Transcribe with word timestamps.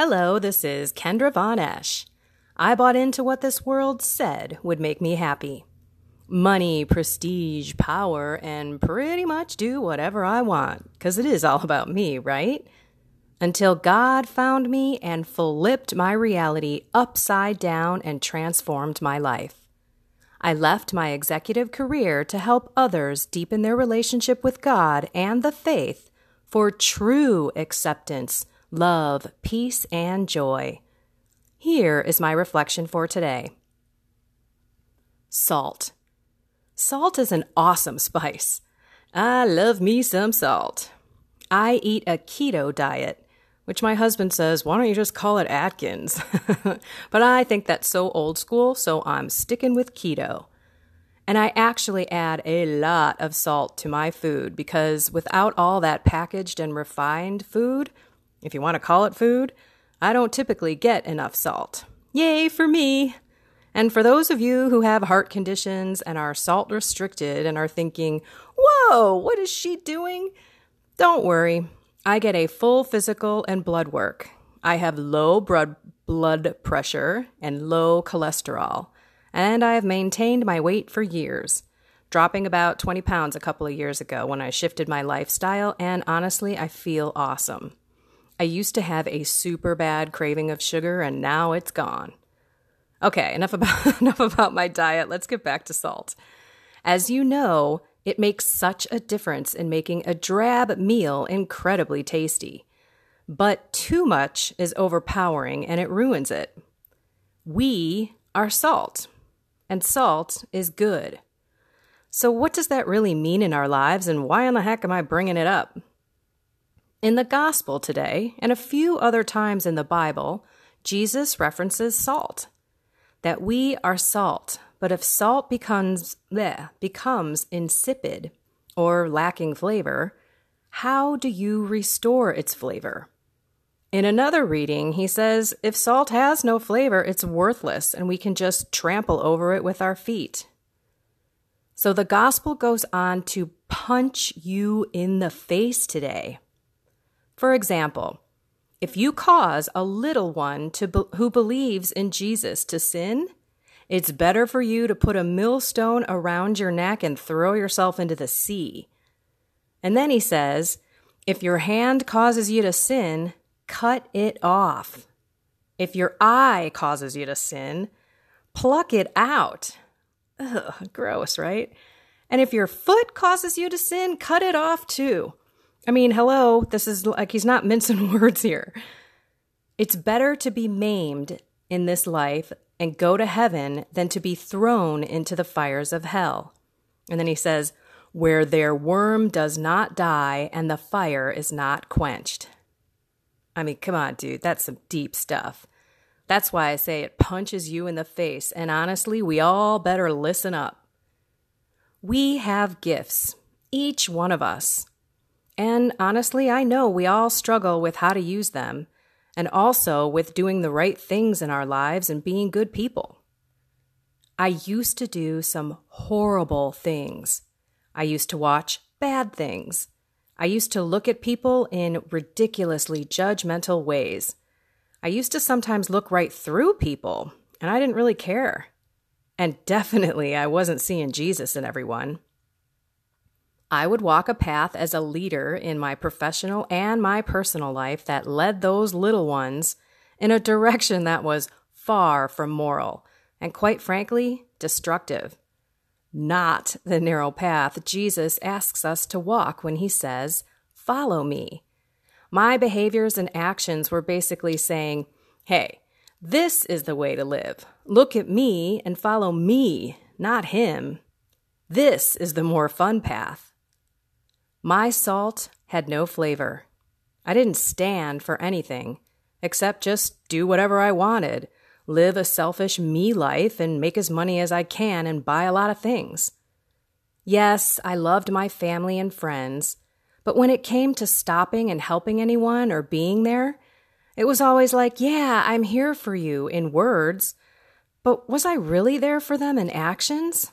Hello, 0.00 0.38
this 0.38 0.62
is 0.62 0.92
Kendra 0.92 1.32
Von 1.32 1.58
Esch. 1.58 2.06
I 2.56 2.76
bought 2.76 2.94
into 2.94 3.24
what 3.24 3.40
this 3.40 3.66
world 3.66 4.00
said 4.00 4.56
would 4.62 4.78
make 4.78 5.00
me 5.00 5.16
happy 5.16 5.64
money, 6.28 6.84
prestige, 6.84 7.76
power, 7.78 8.38
and 8.40 8.80
pretty 8.80 9.24
much 9.24 9.56
do 9.56 9.80
whatever 9.80 10.24
I 10.24 10.40
want, 10.40 10.92
because 10.92 11.18
it 11.18 11.26
is 11.26 11.42
all 11.42 11.62
about 11.62 11.88
me, 11.90 12.16
right? 12.16 12.64
Until 13.40 13.74
God 13.74 14.28
found 14.28 14.70
me 14.70 14.98
and 14.98 15.26
flipped 15.26 15.96
my 15.96 16.12
reality 16.12 16.82
upside 16.94 17.58
down 17.58 18.00
and 18.02 18.22
transformed 18.22 19.02
my 19.02 19.18
life. 19.18 19.66
I 20.40 20.54
left 20.54 20.94
my 20.94 21.08
executive 21.08 21.72
career 21.72 22.24
to 22.26 22.38
help 22.38 22.72
others 22.76 23.26
deepen 23.26 23.62
their 23.62 23.74
relationship 23.74 24.44
with 24.44 24.60
God 24.60 25.10
and 25.12 25.42
the 25.42 25.50
faith 25.50 26.08
for 26.46 26.70
true 26.70 27.50
acceptance, 27.56 28.46
love, 28.70 29.26
peace, 29.42 29.86
and 29.90 30.28
joy. 30.28 30.80
Here 31.56 32.00
is 32.00 32.20
my 32.20 32.32
reflection 32.32 32.86
for 32.86 33.06
today 33.08 33.56
Salt. 35.28 35.92
Salt 36.74 37.18
is 37.18 37.32
an 37.32 37.44
awesome 37.56 37.98
spice. 38.08 38.60
I 39.12 39.46
love 39.46 39.80
me 39.80 40.02
some 40.02 40.32
salt. 40.32 40.90
I 41.50 41.80
eat 41.82 42.04
a 42.06 42.18
keto 42.18 42.74
diet, 42.74 43.26
which 43.64 43.82
my 43.82 43.94
husband 43.94 44.32
says, 44.32 44.64
why 44.64 44.76
don't 44.76 44.88
you 44.88 44.94
just 44.94 45.14
call 45.14 45.38
it 45.38 45.46
Atkins? 45.48 46.22
but 47.10 47.22
I 47.22 47.42
think 47.42 47.66
that's 47.66 47.88
so 47.88 48.10
old 48.10 48.38
school, 48.38 48.74
so 48.74 49.02
I'm 49.06 49.30
sticking 49.30 49.74
with 49.74 49.94
keto. 49.94 50.46
And 51.26 51.36
I 51.36 51.52
actually 51.56 52.10
add 52.10 52.42
a 52.44 52.64
lot 52.66 53.16
of 53.18 53.34
salt 53.34 53.76
to 53.78 53.88
my 53.88 54.10
food 54.10 54.54
because 54.54 55.10
without 55.10 55.54
all 55.56 55.80
that 55.80 56.04
packaged 56.04 56.60
and 56.60 56.74
refined 56.74 57.44
food, 57.44 57.90
if 58.42 58.54
you 58.54 58.60
want 58.60 58.74
to 58.74 58.80
call 58.80 59.04
it 59.04 59.14
food, 59.14 59.52
I 60.00 60.12
don't 60.12 60.32
typically 60.32 60.74
get 60.74 61.06
enough 61.06 61.34
salt. 61.34 61.84
Yay 62.12 62.48
for 62.48 62.68
me! 62.68 63.16
And 63.74 63.92
for 63.92 64.02
those 64.02 64.30
of 64.30 64.40
you 64.40 64.70
who 64.70 64.80
have 64.80 65.04
heart 65.04 65.30
conditions 65.30 66.02
and 66.02 66.18
are 66.18 66.34
salt 66.34 66.70
restricted 66.70 67.46
and 67.46 67.56
are 67.56 67.68
thinking, 67.68 68.22
whoa, 68.56 69.14
what 69.14 69.38
is 69.38 69.50
she 69.50 69.76
doing? 69.76 70.30
Don't 70.96 71.24
worry. 71.24 71.66
I 72.04 72.18
get 72.18 72.34
a 72.34 72.46
full 72.46 72.82
physical 72.82 73.44
and 73.46 73.64
blood 73.64 73.88
work. 73.88 74.30
I 74.64 74.76
have 74.76 74.98
low 74.98 75.40
blood, 75.40 76.62
pressure 76.62 77.26
and 77.40 77.68
low 77.68 78.02
cholesterol. 78.02 78.88
And 79.32 79.62
I 79.62 79.74
have 79.74 79.84
maintained 79.84 80.44
my 80.44 80.58
weight 80.58 80.90
for 80.90 81.02
years, 81.02 81.62
dropping 82.10 82.46
about 82.46 82.78
20 82.78 83.02
pounds 83.02 83.36
a 83.36 83.40
couple 83.40 83.66
of 83.66 83.74
years 83.74 84.00
ago 84.00 84.26
when 84.26 84.40
I 84.40 84.50
shifted 84.50 84.88
my 84.88 85.02
lifestyle. 85.02 85.76
And 85.78 86.02
honestly, 86.06 86.58
I 86.58 86.66
feel 86.66 87.12
awesome. 87.14 87.74
I 88.38 88.44
used 88.44 88.74
to 88.76 88.82
have 88.82 89.08
a 89.08 89.24
super 89.24 89.74
bad 89.74 90.12
craving 90.12 90.50
of 90.50 90.62
sugar, 90.62 91.00
and 91.00 91.20
now 91.20 91.52
it's 91.52 91.70
gone. 91.70 92.12
Okay, 93.02 93.34
enough 93.34 93.52
about 93.52 94.00
enough 94.00 94.20
about 94.20 94.54
my 94.54 94.68
diet. 94.68 95.08
Let's 95.08 95.26
get 95.26 95.44
back 95.44 95.64
to 95.66 95.74
salt. 95.74 96.14
As 96.84 97.10
you 97.10 97.24
know, 97.24 97.82
it 98.04 98.18
makes 98.18 98.44
such 98.44 98.86
a 98.90 99.00
difference 99.00 99.54
in 99.54 99.68
making 99.68 100.02
a 100.06 100.14
drab 100.14 100.76
meal 100.78 101.24
incredibly 101.26 102.02
tasty. 102.02 102.64
But 103.28 103.72
too 103.72 104.06
much 104.06 104.54
is 104.56 104.72
overpowering 104.76 105.66
and 105.66 105.78
it 105.78 105.90
ruins 105.90 106.30
it. 106.30 106.56
We 107.44 108.14
are 108.34 108.48
salt, 108.48 109.06
and 109.68 109.84
salt 109.84 110.44
is 110.52 110.70
good. 110.70 111.20
So, 112.10 112.30
what 112.30 112.52
does 112.54 112.68
that 112.68 112.86
really 112.86 113.14
mean 113.14 113.42
in 113.42 113.52
our 113.52 113.68
lives, 113.68 114.08
and 114.08 114.24
why 114.24 114.46
in 114.46 114.54
the 114.54 114.62
heck 114.62 114.84
am 114.84 114.92
I 114.92 115.02
bringing 115.02 115.36
it 115.36 115.46
up? 115.46 115.78
In 117.00 117.14
the 117.14 117.22
Gospel 117.22 117.78
today, 117.78 118.34
and 118.40 118.50
a 118.50 118.56
few 118.56 118.98
other 118.98 119.22
times 119.22 119.66
in 119.66 119.76
the 119.76 119.84
Bible, 119.84 120.44
Jesus 120.82 121.38
references 121.38 121.94
salt 121.94 122.48
that 123.22 123.40
we 123.40 123.76
are 123.84 123.96
salt, 123.96 124.58
but 124.80 124.90
if 124.90 125.04
salt 125.04 125.48
becomes 125.48 126.16
bleh, 126.32 126.70
becomes 126.80 127.46
insipid 127.52 128.32
or 128.76 129.08
lacking 129.08 129.54
flavor, 129.54 130.16
how 130.70 131.14
do 131.14 131.28
you 131.28 131.64
restore 131.64 132.34
its 132.34 132.52
flavor? 132.52 133.08
In 133.92 134.04
another 134.04 134.44
reading, 134.44 134.94
he 134.94 135.06
says, 135.06 135.54
if 135.62 135.76
salt 135.76 136.10
has 136.10 136.42
no 136.42 136.58
flavor, 136.58 137.04
it's 137.04 137.22
worthless 137.22 137.94
and 137.94 138.08
we 138.08 138.18
can 138.18 138.34
just 138.34 138.72
trample 138.72 139.20
over 139.20 139.54
it 139.54 139.62
with 139.62 139.80
our 139.80 139.94
feet. 139.94 140.48
So 141.76 141.92
the 141.92 142.04
gospel 142.04 142.56
goes 142.56 142.84
on 142.92 143.22
to 143.22 143.50
punch 143.68 144.32
you 144.36 144.86
in 144.92 145.20
the 145.20 145.30
face 145.30 145.86
today. 145.86 146.40
For 147.38 147.54
example, 147.54 148.20
if 148.80 148.96
you 148.96 149.12
cause 149.12 149.68
a 149.72 149.84
little 149.84 150.32
one 150.32 150.72
to 150.72 150.88
be- 150.88 151.04
who 151.14 151.30
believes 151.30 151.92
in 151.92 152.10
Jesus 152.10 152.64
to 152.64 152.80
sin, 152.80 153.28
it's 153.88 154.10
better 154.10 154.44
for 154.44 154.60
you 154.60 154.88
to 154.88 154.94
put 154.96 155.14
a 155.14 155.22
millstone 155.22 156.04
around 156.08 156.58
your 156.58 156.72
neck 156.72 157.04
and 157.04 157.16
throw 157.16 157.52
yourself 157.52 158.00
into 158.00 158.16
the 158.16 158.26
sea. 158.26 158.88
And 159.84 159.96
then 159.96 160.10
he 160.10 160.18
says, 160.18 160.78
if 161.28 161.40
your 161.40 161.58
hand 161.58 162.08
causes 162.08 162.50
you 162.50 162.60
to 162.62 162.72
sin, 162.72 163.34
cut 163.68 164.08
it 164.12 164.36
off. 164.42 165.06
If 165.78 165.94
your 165.94 166.16
eye 166.20 166.72
causes 166.74 167.16
you 167.16 167.24
to 167.24 167.36
sin, 167.36 167.88
pluck 168.52 168.92
it 168.92 169.12
out. 169.14 169.76
Ugh, 170.40 170.88
gross, 170.92 171.38
right? 171.38 171.72
And 172.28 172.40
if 172.40 172.52
your 172.52 172.66
foot 172.66 173.14
causes 173.14 173.56
you 173.56 173.68
to 173.68 173.78
sin, 173.78 174.16
cut 174.16 174.42
it 174.42 174.56
off 174.56 174.88
too. 174.88 175.34
I 175.88 175.90
mean, 175.90 176.10
hello, 176.10 176.64
this 176.68 176.86
is 176.86 177.06
like 177.06 177.32
he's 177.32 177.46
not 177.46 177.64
mincing 177.64 178.12
words 178.12 178.42
here. 178.42 178.74
It's 179.78 179.96
better 179.96 180.36
to 180.36 180.50
be 180.50 180.68
maimed 180.68 181.40
in 181.70 181.86
this 181.86 182.06
life 182.06 182.52
and 182.78 182.98
go 182.98 183.16
to 183.16 183.24
heaven 183.24 183.86
than 183.90 184.10
to 184.10 184.20
be 184.20 184.34
thrown 184.34 185.02
into 185.02 185.34
the 185.34 185.44
fires 185.44 185.94
of 185.94 186.04
hell. 186.04 186.52
And 187.10 187.18
then 187.18 187.26
he 187.26 187.34
says, 187.34 187.72
where 188.12 188.44
their 188.44 188.74
worm 188.74 189.28
does 189.28 189.56
not 189.56 189.96
die 189.96 190.50
and 190.52 190.70
the 190.70 190.76
fire 190.76 191.30
is 191.30 191.50
not 191.50 191.88
quenched. 191.88 192.50
I 193.56 193.62
mean, 193.62 193.76
come 193.76 193.94
on, 193.94 194.14
dude, 194.14 194.42
that's 194.42 194.64
some 194.64 194.78
deep 194.90 195.16
stuff. 195.16 195.66
That's 196.26 196.52
why 196.52 196.68
I 196.68 196.76
say 196.76 197.00
it 197.00 197.18
punches 197.18 197.70
you 197.70 197.86
in 197.86 197.94
the 197.94 198.04
face, 198.04 198.52
and 198.52 198.70
honestly, 198.70 199.22
we 199.22 199.40
all 199.40 199.78
better 199.78 200.12
listen 200.12 200.52
up. 200.52 200.84
We 202.02 202.36
have 202.36 202.82
gifts, 202.82 203.34
each 203.72 204.10
one 204.10 204.30
of 204.30 204.42
us. 204.42 204.84
And 205.58 205.92
honestly, 205.98 206.48
I 206.48 206.62
know 206.62 206.88
we 206.88 207.04
all 207.04 207.28
struggle 207.28 207.80
with 207.80 207.96
how 207.96 208.12
to 208.12 208.20
use 208.20 208.50
them 208.50 208.86
and 209.36 209.48
also 209.48 210.06
with 210.06 210.32
doing 210.32 210.62
the 210.62 210.70
right 210.70 210.96
things 210.96 211.42
in 211.42 211.50
our 211.50 211.66
lives 211.66 212.08
and 212.08 212.22
being 212.22 212.50
good 212.50 212.72
people. 212.72 213.22
I 214.38 214.48
used 214.48 214.96
to 214.98 215.08
do 215.08 215.42
some 215.42 215.78
horrible 215.88 216.70
things. 216.70 217.42
I 217.92 218.04
used 218.04 218.30
to 218.30 218.38
watch 218.38 218.80
bad 219.00 219.32
things. 219.32 219.88
I 220.38 220.46
used 220.46 220.70
to 220.72 220.82
look 220.82 221.08
at 221.08 221.20
people 221.20 221.66
in 221.72 222.04
ridiculously 222.12 223.04
judgmental 223.04 223.82
ways. 223.82 224.36
I 225.02 225.08
used 225.08 225.32
to 225.32 225.40
sometimes 225.40 225.90
look 225.90 226.12
right 226.12 226.32
through 226.32 226.74
people, 226.74 227.32
and 227.60 227.68
I 227.68 227.80
didn't 227.80 227.96
really 227.96 228.14
care. 228.14 228.66
And 229.36 229.56
definitely, 229.66 230.36
I 230.36 230.46
wasn't 230.46 230.80
seeing 230.80 231.10
Jesus 231.10 231.56
in 231.56 231.64
everyone. 231.64 232.20
I 233.70 233.86
would 233.86 234.00
walk 234.00 234.28
a 234.28 234.34
path 234.34 234.74
as 234.74 234.94
a 234.94 235.00
leader 235.00 235.54
in 235.54 235.78
my 235.78 235.94
professional 235.94 236.66
and 236.70 237.02
my 237.02 237.20
personal 237.20 237.72
life 237.72 238.04
that 238.06 238.26
led 238.26 238.60
those 238.60 238.94
little 238.94 239.26
ones 239.26 239.76
in 240.18 240.30
a 240.30 240.40
direction 240.40 241.04
that 241.04 241.22
was 241.22 241.48
far 241.72 242.28
from 242.28 242.50
moral 242.50 243.04
and, 243.40 243.52
quite 243.52 243.82
frankly, 243.82 244.46
destructive. 244.58 245.36
Not 246.12 246.76
the 246.84 247.00
narrow 247.00 247.30
path 247.30 247.84
Jesus 247.84 248.38
asks 248.40 248.84
us 248.84 249.04
to 249.06 249.18
walk 249.18 249.62
when 249.62 249.76
he 249.76 249.88
says, 249.88 250.44
Follow 250.72 251.22
me. 251.22 251.62
My 252.30 252.56
behaviors 252.56 253.18
and 253.18 253.34
actions 253.36 253.90
were 253.90 254.00
basically 254.00 254.56
saying, 254.56 255.06
Hey, 255.44 255.80
this 256.20 256.64
is 256.64 256.84
the 256.84 256.96
way 256.96 257.14
to 257.14 257.24
live. 257.24 257.66
Look 257.84 258.16
at 258.16 258.28
me 258.28 258.80
and 258.84 258.98
follow 258.98 259.30
me, 259.30 259.98
not 260.18 260.46
him. 260.46 260.98
This 261.68 262.16
is 262.16 262.34
the 262.34 262.42
more 262.42 262.68
fun 262.68 263.02
path. 263.02 263.47
My 264.68 264.90
salt 264.90 265.48
had 265.68 265.88
no 265.88 266.04
flavor. 266.04 266.64
I 267.24 267.32
didn't 267.32 267.56
stand 267.56 268.22
for 268.22 268.38
anything 268.42 268.98
except 269.40 269.82
just 269.82 270.28
do 270.28 270.46
whatever 270.46 270.78
I 270.78 270.92
wanted, 270.92 271.48
live 271.86 272.18
a 272.18 272.22
selfish 272.22 272.78
me 272.78 273.14
life, 273.14 273.60
and 273.60 273.80
make 273.80 273.96
as 273.96 274.10
money 274.10 274.38
as 274.38 274.52
I 274.52 274.64
can 274.64 275.06
and 275.06 275.24
buy 275.24 275.44
a 275.44 275.54
lot 275.54 275.70
of 275.70 275.78
things. 275.78 276.32
Yes, 277.24 277.80
I 277.82 277.94
loved 277.94 278.30
my 278.30 278.46
family 278.46 278.98
and 278.98 279.14
friends, 279.14 279.78
but 280.22 280.36
when 280.36 280.50
it 280.50 280.62
came 280.62 280.94
to 280.96 281.06
stopping 281.06 281.70
and 281.70 281.80
helping 281.80 282.20
anyone 282.20 282.70
or 282.70 282.82
being 282.82 283.22
there, 283.22 283.58
it 284.18 284.26
was 284.26 284.42
always 284.42 284.74
like, 284.74 285.00
yeah, 285.00 285.44
I'm 285.46 285.62
here 285.62 285.94
for 285.94 286.14
you 286.14 286.46
in 286.46 286.72
words, 286.72 287.34
but 288.02 288.28
was 288.28 288.44
I 288.44 288.52
really 288.52 288.98
there 288.98 289.18
for 289.18 289.38
them 289.38 289.56
in 289.56 289.70
actions? 289.70 290.52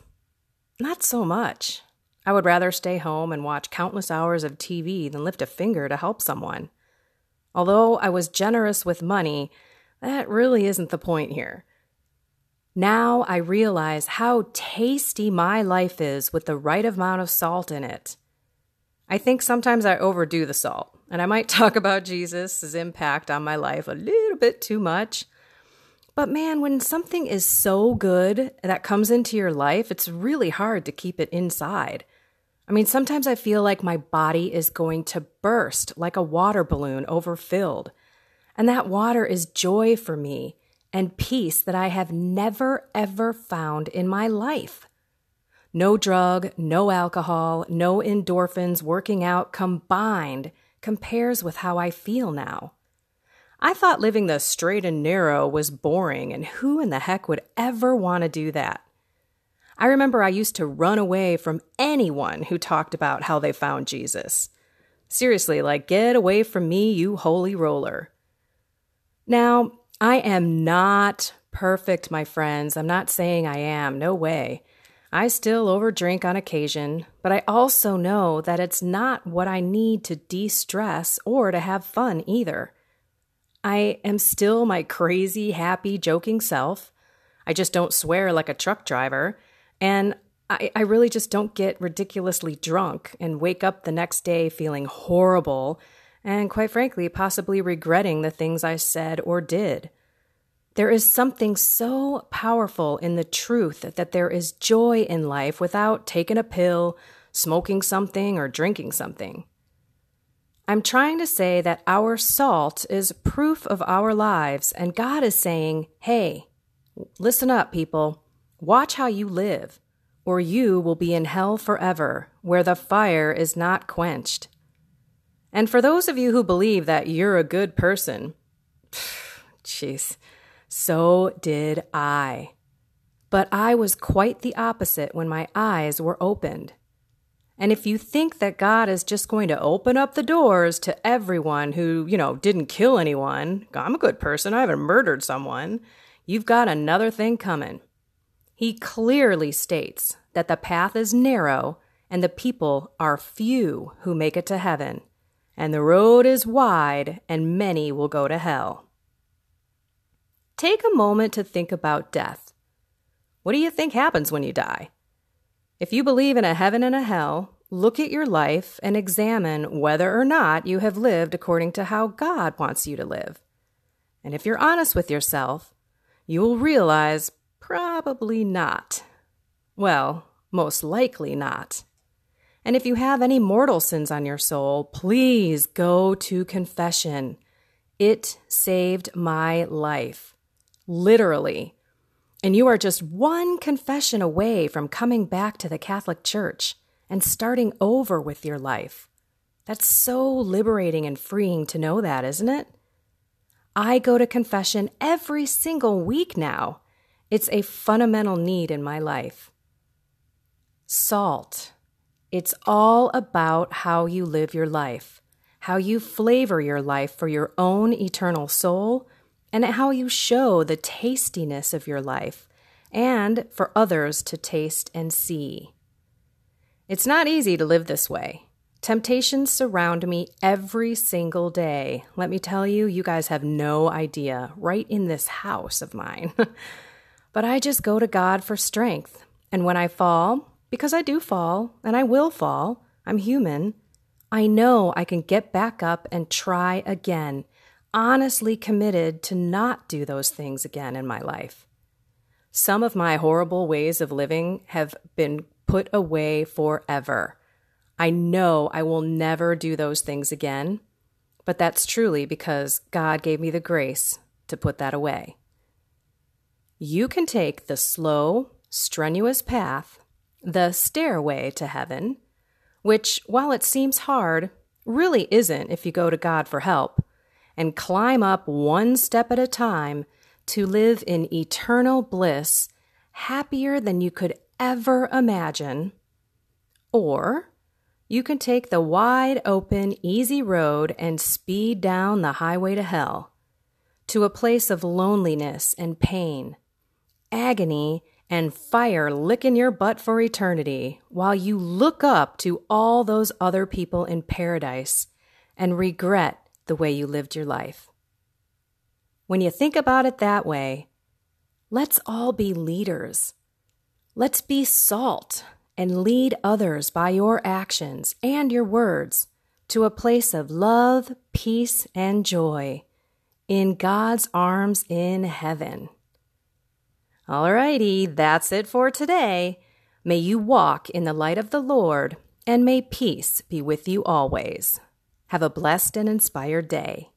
Not 0.79 1.03
so 1.03 1.25
much. 1.25 1.81
I 2.25 2.33
would 2.33 2.45
rather 2.45 2.72
stay 2.72 2.98
home 2.98 3.31
and 3.31 3.44
watch 3.44 3.69
countless 3.69 4.10
hours 4.10 4.44
of 4.44 4.57
TV 4.57 5.12
than 5.12 5.24
lift 5.24 5.42
a 5.42 5.45
finger 5.45 5.88
to 5.88 5.98
help 5.98 6.22
someone. 6.22 6.69
Although 7.54 7.98
I 7.98 8.10
was 8.10 8.27
generous 8.27 8.86
with 8.86 9.01
money, 9.01 9.51
that 10.01 10.27
really 10.27 10.66
isn't 10.66 10.89
the 10.89 10.98
point 10.98 11.33
here. 11.33 11.66
Now 12.75 13.22
I 13.24 13.38
realize 13.38 14.07
how 14.07 14.50
tasty 14.54 15.30
my 15.30 15.62
life 15.62 16.01
is 16.01 16.33
with 16.33 16.45
the 16.45 16.57
right 16.57 16.86
amount 16.86 17.22
of 17.22 17.30
salt 17.30 17.72
in 17.72 17.83
it. 17.83 18.18
I 19.07 19.18
think 19.18 19.42
sometimes 19.42 19.86
I 19.86 19.98
overdo 19.98 20.45
the 20.45 20.54
salt, 20.54 20.98
and 21.10 21.22
I 21.22 21.25
might 21.25 21.48
talk 21.50 21.75
about 21.75 22.04
Jesus' 22.04 22.74
impact 22.74 23.31
on 23.31 23.44
my 23.44 23.56
life 23.56 23.88
a 23.88 23.94
little 23.94 24.38
bit 24.38 24.62
too 24.62 24.80
much. 24.80 25.25
But 26.16 26.30
man, 26.30 26.62
when 26.62 26.80
something 26.80 27.27
is 27.27 27.45
so 27.45 27.94
good 27.94 28.51
that 28.63 28.83
comes 28.83 29.12
into 29.12 29.38
your 29.38 29.51
life, 29.54 29.92
it's 29.92 30.07
really 30.07 30.50
hard 30.50 30.86
to 30.86 30.92
keep 30.92 31.19
it 31.19 31.30
inside. 31.30 32.06
I 32.67 32.71
mean, 32.71 32.85
sometimes 32.85 33.27
I 33.27 33.35
feel 33.35 33.62
like 33.62 33.83
my 33.83 33.97
body 33.97 34.53
is 34.53 34.69
going 34.69 35.03
to 35.06 35.21
burst 35.41 35.97
like 35.97 36.15
a 36.15 36.23
water 36.23 36.63
balloon 36.63 37.06
overfilled. 37.07 37.91
And 38.57 38.67
that 38.69 38.88
water 38.88 39.25
is 39.25 39.45
joy 39.45 39.95
for 39.95 40.17
me 40.17 40.56
and 40.91 41.17
peace 41.17 41.62
that 41.62 41.75
I 41.75 41.88
have 41.88 42.12
never, 42.12 42.89
ever 42.95 43.33
found 43.33 43.89
in 43.89 44.07
my 44.07 44.27
life. 44.27 44.88
No 45.73 45.97
drug, 45.97 46.51
no 46.57 46.89
alcohol, 46.89 47.65
no 47.67 47.97
endorphins 47.97 48.81
working 48.81 49.23
out 49.23 49.51
combined 49.51 50.51
compares 50.79 51.44
with 51.44 51.57
how 51.57 51.77
I 51.77 51.91
feel 51.91 52.31
now. 52.31 52.71
I 53.59 53.73
thought 53.73 54.00
living 54.00 54.27
the 54.27 54.39
straight 54.39 54.85
and 54.85 55.03
narrow 55.03 55.47
was 55.47 55.69
boring, 55.71 56.31
and 56.31 56.45
who 56.45 56.79
in 56.79 56.91
the 56.91 57.00
heck 57.00 57.27
would 57.27 57.41
ever 57.57 57.94
want 57.94 58.21
to 58.21 58.29
do 58.29 58.53
that? 58.53 58.85
I 59.77 59.88
remember 59.88 60.24
I 60.24 60.30
used 60.30 60.56
to 60.56 60.66
run 60.66 60.98
away 60.98 61.38
from 61.38 61.62
anyone 61.77 62.44
who 62.44 62.57
talked 62.57 62.94
about 62.94 63.24
how 63.24 63.39
they 63.39 63.51
found 63.51 63.88
Jesus. 63.88 64.50
Seriously, 65.10 65.62
like, 65.62 65.88
get 65.88 66.16
away 66.16 66.44
from 66.44 66.69
me, 66.69 66.92
you 66.92 67.16
holy 67.18 67.56
roller. 67.56 68.10
Now, 69.27 69.72
I 70.00 70.18
am 70.18 70.63
not 70.63 71.33
perfect, 71.51 72.12
my 72.12 72.24
friends. 72.24 72.75
I'm 72.75 72.88
not 72.88 73.10
saying 73.10 73.48
I 73.48 73.57
am, 73.57 74.00
no 74.00 74.13
way. 74.13 74.63
I 75.12 75.30
still 75.30 75.68
overdrink 75.68 76.25
on 76.25 76.36
occasion, 76.36 77.06
but 77.22 77.31
I 77.31 77.44
also 77.48 77.95
know 77.95 78.42
that 78.42 78.60
it's 78.60 78.81
not 78.81 79.25
what 79.25 79.48
I 79.48 79.62
need 79.62 80.04
to 80.06 80.18
de 80.18 80.50
stress 80.50 81.19
or 81.25 81.51
to 81.51 81.60
have 81.60 81.86
fun 81.86 82.24
either. 82.27 82.74
I 83.63 84.00
am 84.04 84.19
still 84.19 84.66
my 84.66 84.83
crazy, 84.83 85.51
happy, 85.51 85.98
joking 85.98 86.42
self. 86.42 86.92
I 87.48 87.54
just 87.54 87.72
don't 87.72 87.94
swear 87.94 88.33
like 88.33 88.50
a 88.50 88.54
truck 88.54 88.86
driver, 88.86 89.38
and 89.81 90.16
I, 90.50 90.72
I 90.75 90.81
really 90.81 91.10
just 91.10 91.31
don't 91.31 91.54
get 91.56 91.80
ridiculously 91.81 92.56
drunk 92.56 93.16
and 93.19 93.42
wake 93.42 93.63
up 93.63 93.83
the 93.83 93.92
next 93.92 94.22
day 94.22 94.50
feeling 94.50 94.86
horrible 94.86 95.80
and, 96.24 96.50
quite 96.50 96.72
frankly, 96.72 97.07
possibly 97.10 97.62
regretting 97.62 98.22
the 98.22 98.31
things 98.31 98.63
I 98.63 98.77
said 98.77 99.22
or 99.24 99.42
did. 99.42 99.89
There 100.75 100.89
is 100.89 101.10
something 101.10 101.56
so 101.56 102.27
powerful 102.31 102.98
in 102.98 103.16
the 103.16 103.24
truth 103.24 103.81
that 103.81 104.12
there 104.12 104.30
is 104.30 104.51
joy 104.51 105.01
in 105.04 105.30
life 105.30 105.62
without 105.62 106.06
taking 106.06 106.38
a 106.38 106.44
pill, 106.44 106.98
smoking 107.31 107.81
something, 107.81 108.38
or 108.38 108.48
drinking 108.48 108.92
something. 108.92 109.45
I'm 110.68 110.81
trying 110.81 111.19
to 111.19 111.27
say 111.27 111.62
that 111.62 111.83
our 111.86 112.18
salt 112.18 112.86
is 112.89 113.12
proof 113.12 113.66
of 113.68 113.83
our 113.83 114.13
lives, 114.13 114.72
and 114.74 114.95
God 114.95 115.24
is 115.24 115.36
saying, 115.36 115.88
hey, 116.00 116.48
listen 117.19 117.51
up, 117.51 117.72
people. 117.72 118.25
Watch 118.60 118.96
how 118.96 119.07
you 119.07 119.28
live, 119.28 119.80
or 120.24 120.40
you 120.40 120.80
will 120.80 120.96
be 120.96 121.13
in 121.13 121.25
hell 121.25 121.57
forever, 121.57 122.30
where 122.42 122.63
the 122.63 122.75
fire 122.75 123.31
is 123.31 123.56
not 123.56 123.88
quenched. 123.88 124.48
And 125.52 125.69
for 125.69 125.81
those 125.81 126.07
of 126.07 126.18
you 126.18 126.31
who 126.31 126.44
believe 126.44 126.86
that 126.86 127.07
you're 127.07 127.38
a 127.38 127.44
good 127.44 127.75
person, 127.75 128.34
jeez, 129.63 130.18
so 130.68 131.31
did 131.42 131.84
I. 131.94 132.52
But 133.30 133.48
I 133.52 133.75
was 133.75 133.96
quite 133.96 134.42
the 134.42 134.56
opposite 134.56 135.13
when 135.13 135.28
my 135.28 135.48
eyes 135.56 136.00
were 136.01 136.22
opened. 136.22 136.74
And 137.58 137.72
if 137.72 137.86
you 137.86 137.98
think 137.98 138.40
that 138.40 138.58
God 138.58 138.90
is 138.90 139.04
just 139.04 139.30
going 139.30 139.48
to 139.48 139.60
open 139.60 139.96
up 139.96 140.13
the 140.13 140.24
doors 140.24 140.78
to 140.80 141.08
everyone 141.08 141.74
who, 141.74 142.06
you 142.08 142.18
know, 142.18 142.36
didn't 142.36 142.66
kill 142.66 143.00
anyone, 143.00 143.66
I'm 143.74 143.96
a 143.96 144.00
good 144.00 144.19
person, 144.19 144.54
I 144.54 144.60
haven't 144.60 144.80
murdered 144.80 145.24
someone, 145.24 145.80
you've 146.25 146.46
got 146.46 146.68
another 146.68 147.10
thing 147.10 147.38
coming. 147.38 147.80
He 148.56 148.74
clearly 148.74 149.52
states 149.52 150.16
that 150.34 150.48
the 150.48 150.56
path 150.56 150.96
is 150.96 151.13
narrow 151.13 151.78
and 152.10 152.24
the 152.24 152.30
people 152.30 152.94
are 153.00 153.18
few 153.18 153.92
who 154.02 154.16
make 154.16 154.38
it 154.38 154.46
to 154.46 154.57
heaven, 154.57 155.02
and 155.57 155.74
the 155.74 155.81
road 155.81 156.25
is 156.25 156.48
wide 156.48 157.19
and 157.28 157.57
many 157.57 157.92
will 157.92 158.07
go 158.07 158.28
to 158.28 158.38
hell. 158.38 158.88
Take 160.56 160.84
a 160.86 160.96
moment 160.96 161.34
to 161.34 161.44
think 161.44 161.74
about 161.74 162.13
death. 162.13 162.54
What 163.44 163.52
do 163.52 163.60
you 163.60 163.69
think 163.69 163.92
happens 163.92 164.31
when 164.31 164.44
you 164.44 164.54
die? 164.54 164.90
If 165.80 165.92
you 165.92 166.04
believe 166.04 166.38
in 166.38 166.46
a 166.46 166.54
heaven 166.54 166.81
and 166.81 166.96
a 166.96 167.01
hell, 167.01 167.58
look 167.69 168.00
at 168.00 168.12
your 168.12 168.25
life 168.25 168.80
and 168.81 168.96
examine 168.96 169.80
whether 169.81 170.18
or 170.18 170.24
not 170.24 170.66
you 170.66 170.80
have 170.80 170.96
lived 170.96 171.34
according 171.34 171.74
to 171.74 171.84
how 171.86 172.08
God 172.08 172.58
wants 172.58 172.88
you 172.88 172.96
to 172.96 173.06
live. 173.06 173.42
And 174.24 174.34
if 174.34 174.46
you're 174.46 174.58
honest 174.58 174.96
with 174.96 175.12
yourself, 175.12 175.74
you 176.25 176.42
will 176.42 176.58
realize 176.58 177.31
Probably 177.65 178.44
not. 178.44 179.01
Well, 179.75 180.27
most 180.51 180.83
likely 180.83 181.35
not. 181.35 181.83
And 182.63 182.75
if 182.75 182.85
you 182.85 182.94
have 182.94 183.23
any 183.23 183.39
mortal 183.39 183.79
sins 183.79 184.12
on 184.12 184.23
your 184.23 184.38
soul, 184.38 184.83
please 184.83 185.65
go 185.65 186.13
to 186.13 186.45
confession. 186.45 187.38
It 187.97 188.38
saved 188.47 189.09
my 189.15 189.63
life. 189.63 190.35
Literally. 190.85 191.73
And 192.44 192.56
you 192.56 192.67
are 192.67 192.77
just 192.77 193.01
one 193.01 193.57
confession 193.57 194.21
away 194.21 194.67
from 194.67 194.88
coming 194.88 195.25
back 195.25 195.57
to 195.57 195.67
the 195.67 195.79
Catholic 195.79 196.23
Church 196.23 196.75
and 197.09 197.23
starting 197.23 197.73
over 197.81 198.21
with 198.21 198.45
your 198.45 198.59
life. 198.59 199.07
That's 199.65 199.88
so 199.88 200.31
liberating 200.31 201.07
and 201.07 201.17
freeing 201.17 201.65
to 201.65 201.79
know 201.79 202.00
that, 202.00 202.23
isn't 202.25 202.47
it? 202.47 202.67
I 203.75 203.97
go 203.97 204.19
to 204.19 204.27
confession 204.27 204.91
every 205.01 205.47
single 205.47 206.00
week 206.00 206.38
now. 206.38 206.81
It's 207.31 207.50
a 207.51 207.62
fundamental 207.62 208.36
need 208.36 208.72
in 208.72 208.83
my 208.83 209.00
life. 209.00 209.51
Salt. 210.86 211.74
It's 212.31 212.54
all 212.66 213.10
about 213.13 213.74
how 213.74 214.06
you 214.06 214.25
live 214.25 214.54
your 214.54 214.68
life, 214.68 215.22
how 215.62 215.77
you 215.77 216.00
flavor 216.00 216.62
your 216.62 216.81
life 216.81 217.16
for 217.16 217.27
your 217.27 217.54
own 217.57 217.94
eternal 217.94 218.48
soul, 218.48 219.07
and 219.51 219.66
how 219.66 219.89
you 219.89 220.10
show 220.10 220.63
the 220.63 220.75
tastiness 220.75 221.74
of 221.74 221.88
your 221.88 222.01
life 222.01 222.50
and 222.91 223.46
for 223.51 223.72
others 223.75 224.22
to 224.24 224.38
taste 224.38 224.91
and 224.94 225.13
see. 225.13 225.72
It's 226.88 227.08
not 227.08 227.27
easy 227.27 227.58
to 227.58 227.65
live 227.65 227.88
this 227.88 228.10
way. 228.10 228.44
Temptations 228.82 229.50
surround 229.50 230.08
me 230.08 230.27
every 230.44 230.94
single 230.94 231.50
day. 231.50 232.03
Let 232.15 232.29
me 232.29 232.38
tell 232.38 232.67
you, 232.67 232.86
you 232.86 233.01
guys 233.01 233.29
have 233.29 233.44
no 233.44 233.89
idea, 233.89 234.51
right 234.55 234.86
in 234.89 235.08
this 235.08 235.27
house 235.27 235.82
of 235.82 235.96
mine. 235.96 236.34
But 237.36 237.44
I 237.44 237.60
just 237.60 237.84
go 237.84 238.00
to 238.00 238.08
God 238.08 238.46
for 238.46 238.56
strength. 238.56 239.25
And 239.51 239.65
when 239.65 239.75
I 239.75 239.89
fall, 239.89 240.54
because 240.70 240.94
I 240.94 241.01
do 241.01 241.20
fall, 241.20 241.75
and 241.84 241.94
I 241.94 242.01
will 242.01 242.32
fall, 242.32 242.86
I'm 243.06 243.18
human, 243.18 243.74
I 244.32 244.48
know 244.48 244.94
I 244.96 245.04
can 245.04 245.20
get 245.20 245.51
back 245.51 245.84
up 245.84 246.08
and 246.13 246.30
try 246.30 246.82
again, 246.86 247.44
honestly 247.94 248.56
committed 248.56 249.22
to 249.24 249.36
not 249.36 249.89
do 249.89 250.06
those 250.06 250.30
things 250.30 250.63
again 250.63 250.96
in 250.96 251.06
my 251.06 251.20
life. 251.20 251.68
Some 252.51 252.84
of 252.84 252.96
my 252.96 253.18
horrible 253.18 253.68
ways 253.68 254.00
of 254.00 254.13
living 254.13 254.62
have 254.68 254.96
been 255.18 255.44
put 255.68 255.89
away 255.92 256.46
forever. 256.46 257.38
I 258.00 258.12
know 258.12 258.70
I 258.72 258.82
will 258.82 259.01
never 259.01 259.58
do 259.58 259.75
those 259.75 260.00
things 260.00 260.32
again, 260.32 260.80
but 261.44 261.58
that's 261.58 261.86
truly 261.86 262.25
because 262.25 262.80
God 262.92 263.22
gave 263.22 263.42
me 263.42 263.51
the 263.51 263.60
grace 263.60 264.20
to 264.48 264.56
put 264.56 264.77
that 264.77 264.94
away 264.94 265.36
you 266.77 267.08
can 267.08 267.25
take 267.25 267.67
the 267.67 267.77
slow, 267.77 268.51
strenuous 268.70 269.41
path, 269.41 270.00
the 270.44 270.72
stairway 270.74 271.50
to 271.51 271.67
heaven, 271.67 272.17
which, 272.82 273.22
while 273.27 273.51
it 273.51 273.63
seems 273.63 274.00
hard, 274.00 274.50
really 274.86 275.27
isn't 275.32 275.72
if 275.72 275.86
you 275.86 275.91
go 275.91 276.10
to 276.10 276.17
God 276.17 276.48
for 276.48 276.60
help, 276.60 277.03
and 277.55 277.75
climb 277.75 278.22
up 278.22 278.48
one 278.48 278.98
step 278.98 279.32
at 279.32 279.39
a 279.39 279.48
time 279.48 280.05
to 280.48 280.65
live 280.65 281.03
in 281.08 281.34
eternal 281.34 282.01
bliss, 282.01 282.67
happier 283.12 283.79
than 283.79 284.01
you 284.01 284.12
could 284.12 284.34
ever 284.60 285.08
imagine. 285.13 285.94
Or 286.91 287.51
you 288.10 288.22
can 288.22 288.38
take 288.38 288.70
the 288.70 288.82
wide 288.82 289.41
open, 289.46 289.96
easy 290.05 290.41
road 290.41 290.94
and 291.00 291.22
speed 291.22 291.79
down 291.79 292.22
the 292.22 292.34
highway 292.34 292.75
to 292.75 292.84
hell, 292.84 293.32
to 294.08 294.25
a 294.25 294.29
place 294.29 294.70
of 294.70 294.84
loneliness 294.84 295.74
and 295.77 295.98
pain 295.98 296.58
agony 297.36 298.04
and 298.30 298.54
fire 298.54 299.12
licking 299.12 299.56
your 299.56 299.72
butt 299.72 300.00
for 300.00 300.20
eternity 300.20 301.01
while 301.10 301.36
you 301.36 301.58
look 301.58 302.04
up 302.04 302.38
to 302.38 302.63
all 302.70 303.04
those 303.04 303.32
other 303.39 303.65
people 303.65 304.06
in 304.06 304.22
paradise 304.22 305.08
and 305.58 305.77
regret 305.77 306.48
the 306.65 306.75
way 306.75 306.92
you 306.92 307.06
lived 307.06 307.36
your 307.36 307.46
life. 307.46 307.89
When 309.27 309.42
you 309.42 309.51
think 309.51 309.75
about 309.75 310.06
it 310.06 310.20
that 310.20 310.46
way, 310.46 310.88
let's 311.70 312.00
all 312.06 312.32
be 312.32 312.54
leaders. 312.54 313.34
Let's 314.15 314.42
be 314.42 314.63
salt 314.65 315.44
and 315.77 316.04
lead 316.04 316.36
others 316.44 316.89
by 316.89 317.10
your 317.10 317.46
actions 317.46 318.15
and 318.24 318.51
your 318.51 318.63
words 318.63 319.27
to 319.68 319.84
a 319.84 319.92
place 319.92 320.34
of 320.34 320.51
love, 320.51 321.12
peace, 321.34 321.88
and 321.94 322.25
joy 322.25 322.84
in 323.48 323.75
God's 323.75 324.27
arms 324.34 324.86
in 324.89 325.24
heaven. 325.24 325.89
Alrighty, 327.27 328.15
that's 328.15 328.51
it 328.51 328.67
for 328.67 328.91
today. 328.91 329.60
May 330.03 330.17
you 330.17 330.38
walk 330.38 330.91
in 330.91 331.05
the 331.05 331.13
light 331.13 331.39
of 331.39 331.50
the 331.50 331.60
Lord, 331.60 332.17
and 332.46 332.63
may 332.63 332.84
peace 332.84 333.41
be 333.41 333.63
with 333.63 333.88
you 333.88 334.03
always. 334.03 334.79
Have 335.27 335.41
a 335.41 335.50
blessed 335.50 335.98
and 335.98 336.08
inspired 336.08 336.67
day. 336.67 337.10